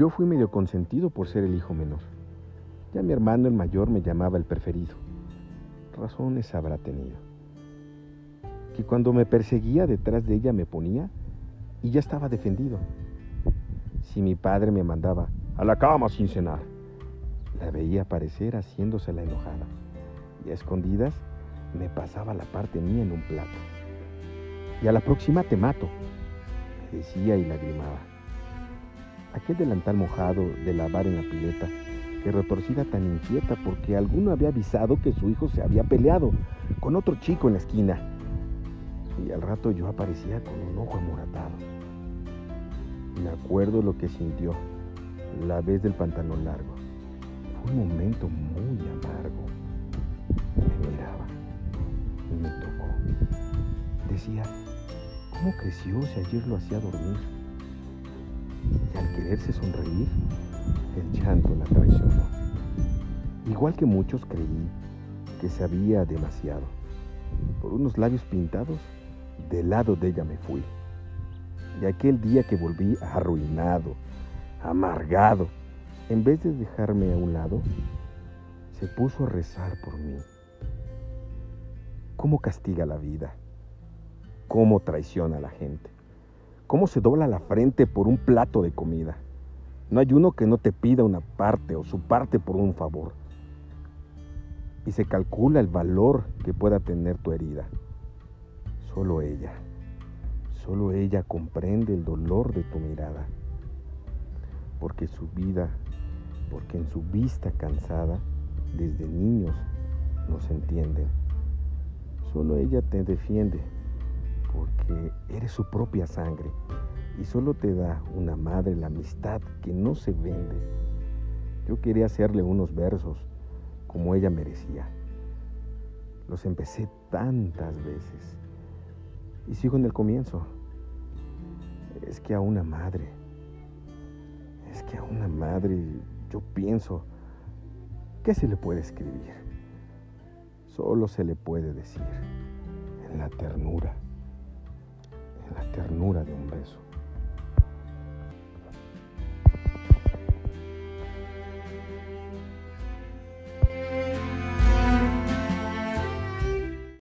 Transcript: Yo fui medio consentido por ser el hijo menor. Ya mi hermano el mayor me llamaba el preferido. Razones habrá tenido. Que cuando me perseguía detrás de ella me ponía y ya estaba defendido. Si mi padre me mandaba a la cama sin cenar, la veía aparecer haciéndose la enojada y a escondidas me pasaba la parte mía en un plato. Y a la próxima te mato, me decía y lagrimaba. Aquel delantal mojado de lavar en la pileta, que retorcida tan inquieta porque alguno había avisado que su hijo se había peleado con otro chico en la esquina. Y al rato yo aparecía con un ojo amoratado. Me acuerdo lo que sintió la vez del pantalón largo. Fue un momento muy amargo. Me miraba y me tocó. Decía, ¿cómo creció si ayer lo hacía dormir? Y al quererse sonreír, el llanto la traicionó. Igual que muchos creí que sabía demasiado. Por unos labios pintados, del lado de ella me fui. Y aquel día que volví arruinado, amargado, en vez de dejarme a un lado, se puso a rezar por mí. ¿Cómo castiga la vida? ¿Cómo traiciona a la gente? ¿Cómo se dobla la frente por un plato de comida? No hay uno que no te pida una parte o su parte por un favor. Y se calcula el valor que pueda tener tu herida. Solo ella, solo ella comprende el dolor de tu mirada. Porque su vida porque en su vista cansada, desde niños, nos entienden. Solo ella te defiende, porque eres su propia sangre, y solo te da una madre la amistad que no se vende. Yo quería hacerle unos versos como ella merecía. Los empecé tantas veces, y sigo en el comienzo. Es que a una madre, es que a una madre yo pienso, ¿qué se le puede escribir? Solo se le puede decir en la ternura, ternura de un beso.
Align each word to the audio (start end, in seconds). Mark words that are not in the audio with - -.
Yo 0.00 0.08
fui 0.08 0.24
medio 0.24 0.50
consentido 0.50 1.10
por 1.10 1.28
ser 1.28 1.44
el 1.44 1.54
hijo 1.54 1.74
menor. 1.74 1.98
Ya 2.94 3.02
mi 3.02 3.12
hermano 3.12 3.48
el 3.48 3.52
mayor 3.52 3.90
me 3.90 4.00
llamaba 4.00 4.38
el 4.38 4.44
preferido. 4.44 4.94
Razones 5.94 6.54
habrá 6.54 6.78
tenido. 6.78 7.18
Que 8.74 8.82
cuando 8.82 9.12
me 9.12 9.26
perseguía 9.26 9.86
detrás 9.86 10.24
de 10.24 10.36
ella 10.36 10.54
me 10.54 10.64
ponía 10.64 11.10
y 11.82 11.90
ya 11.90 12.00
estaba 12.00 12.30
defendido. 12.30 12.78
Si 14.00 14.22
mi 14.22 14.36
padre 14.36 14.70
me 14.70 14.82
mandaba 14.82 15.28
a 15.58 15.66
la 15.66 15.76
cama 15.76 16.08
sin 16.08 16.28
cenar, 16.28 16.60
la 17.60 17.70
veía 17.70 18.00
aparecer 18.00 18.56
haciéndose 18.56 19.12
la 19.12 19.22
enojada 19.22 19.66
y 20.46 20.50
a 20.50 20.54
escondidas 20.54 21.12
me 21.78 21.90
pasaba 21.90 22.32
la 22.32 22.44
parte 22.44 22.80
mía 22.80 23.02
en 23.02 23.12
un 23.12 23.20
plato. 23.28 23.58
Y 24.82 24.86
a 24.86 24.92
la 24.92 25.00
próxima 25.00 25.42
te 25.42 25.58
mato, 25.58 25.90
me 26.90 27.00
decía 27.00 27.36
y 27.36 27.44
lagrimaba. 27.44 28.09
Aquel 29.34 29.56
delantal 29.56 29.96
mojado 29.96 30.42
de 30.64 30.74
lavar 30.74 31.06
en 31.06 31.16
la 31.16 31.22
pileta, 31.22 31.68
que 32.22 32.32
retorcida 32.32 32.84
tan 32.84 33.04
inquieta 33.04 33.56
porque 33.64 33.96
alguno 33.96 34.32
había 34.32 34.48
avisado 34.48 35.00
que 35.00 35.12
su 35.12 35.30
hijo 35.30 35.48
se 35.48 35.62
había 35.62 35.84
peleado 35.84 36.32
con 36.80 36.96
otro 36.96 37.14
chico 37.16 37.46
en 37.48 37.54
la 37.54 37.60
esquina. 37.60 37.98
Y 39.24 39.30
al 39.32 39.42
rato 39.42 39.70
yo 39.70 39.86
aparecía 39.86 40.42
con 40.42 40.54
un 40.54 40.78
ojo 40.78 40.98
amoratado. 40.98 41.50
Me 43.22 43.30
acuerdo 43.30 43.82
lo 43.82 43.96
que 43.96 44.08
sintió 44.08 44.54
la 45.46 45.60
vez 45.60 45.82
del 45.82 45.94
pantalón 45.94 46.44
largo. 46.44 46.74
Fue 47.62 47.72
un 47.72 47.88
momento 47.88 48.28
muy 48.28 48.80
amargo. 48.80 49.46
Me 50.56 50.90
miraba 50.90 51.26
y 52.30 52.42
me 52.42 52.48
tocó. 52.48 52.88
Decía, 54.10 54.42
¿cómo 55.30 55.52
creció 55.60 56.02
si 56.02 56.20
ayer 56.20 56.46
lo 56.46 56.56
hacía 56.56 56.80
dormir? 56.80 57.39
Y 58.94 58.96
al 58.96 59.14
quererse 59.14 59.52
sonreír, 59.52 60.08
el 60.96 61.12
llanto 61.12 61.54
la 61.54 61.64
traicionó. 61.64 62.22
Igual 63.46 63.74
que 63.74 63.86
muchos 63.86 64.24
creí 64.26 64.68
que 65.40 65.48
sabía 65.48 66.04
demasiado. 66.04 66.62
Por 67.62 67.72
unos 67.72 67.96
labios 67.96 68.22
pintados, 68.24 68.78
del 69.48 69.70
lado 69.70 69.96
de 69.96 70.08
ella 70.08 70.24
me 70.24 70.36
fui. 70.36 70.62
Y 71.80 71.86
aquel 71.86 72.20
día 72.20 72.42
que 72.42 72.56
volví 72.56 72.96
arruinado, 73.00 73.94
amargado, 74.62 75.48
en 76.08 76.24
vez 76.24 76.42
de 76.42 76.52
dejarme 76.52 77.12
a 77.12 77.16
un 77.16 77.32
lado, 77.32 77.62
se 78.78 78.86
puso 78.86 79.24
a 79.24 79.28
rezar 79.28 79.72
por 79.82 79.96
mí. 79.98 80.16
¿Cómo 82.16 82.38
castiga 82.38 82.84
la 82.84 82.98
vida? 82.98 83.34
¿Cómo 84.48 84.80
traiciona 84.80 85.38
a 85.38 85.40
la 85.40 85.50
gente? 85.50 85.90
¿Cómo 86.70 86.86
se 86.86 87.00
dobla 87.00 87.26
la 87.26 87.40
frente 87.40 87.88
por 87.88 88.06
un 88.06 88.16
plato 88.16 88.62
de 88.62 88.70
comida? 88.70 89.16
No 89.90 89.98
hay 89.98 90.12
uno 90.12 90.30
que 90.30 90.46
no 90.46 90.56
te 90.56 90.70
pida 90.70 91.02
una 91.02 91.18
parte 91.18 91.74
o 91.74 91.82
su 91.82 91.98
parte 91.98 92.38
por 92.38 92.54
un 92.54 92.74
favor. 92.74 93.10
Y 94.86 94.92
se 94.92 95.04
calcula 95.04 95.58
el 95.58 95.66
valor 95.66 96.26
que 96.44 96.54
pueda 96.54 96.78
tener 96.78 97.18
tu 97.18 97.32
herida. 97.32 97.66
Solo 98.94 99.20
ella, 99.20 99.50
solo 100.64 100.92
ella 100.92 101.24
comprende 101.24 101.92
el 101.92 102.04
dolor 102.04 102.54
de 102.54 102.62
tu 102.62 102.78
mirada. 102.78 103.26
Porque 104.78 105.08
su 105.08 105.26
vida 105.26 105.70
porque 106.52 106.78
en 106.78 106.86
su 106.86 107.02
vista 107.02 107.50
cansada, 107.50 108.20
desde 108.78 109.08
niños, 109.08 109.56
nos 110.28 110.48
entienden. 110.48 111.08
Solo 112.32 112.58
ella 112.58 112.80
te 112.80 113.02
defiende, 113.02 113.58
porque 114.52 115.12
eres 115.28 115.52
su 115.52 115.68
propia 115.70 116.06
sangre, 116.06 116.50
y 117.20 117.24
solo 117.24 117.54
te 117.54 117.74
da 117.74 118.02
una 118.14 118.36
madre 118.36 118.74
la 118.74 118.86
amistad 118.86 119.40
que 119.62 119.72
no 119.72 119.94
se 119.94 120.12
vende. 120.12 120.56
Yo 121.66 121.80
quería 121.80 122.06
hacerle 122.06 122.42
unos 122.42 122.74
versos 122.74 123.18
como 123.86 124.14
ella 124.14 124.30
merecía. 124.30 124.88
Los 126.28 126.46
empecé 126.46 126.88
tantas 127.10 127.76
veces, 127.84 128.36
y 129.48 129.54
sigo 129.54 129.76
en 129.76 129.84
el 129.84 129.92
comienzo. 129.92 130.46
Es 132.02 132.20
que 132.20 132.34
a 132.34 132.40
una 132.40 132.62
madre, 132.62 133.08
es 134.70 134.82
que 134.84 134.96
a 134.96 135.02
una 135.02 135.28
madre 135.28 135.78
yo 136.30 136.40
pienso, 136.54 137.04
¿qué 138.22 138.34
se 138.34 138.48
le 138.48 138.56
puede 138.56 138.80
escribir? 138.80 139.34
Solo 140.66 141.08
se 141.08 141.24
le 141.24 141.34
puede 141.34 141.74
decir 141.74 142.02
en 143.10 143.18
la 143.18 143.28
ternura, 143.28 143.94
ternura 145.72 146.24
de 146.24 146.32
un 146.32 146.50
beso. 146.50 146.89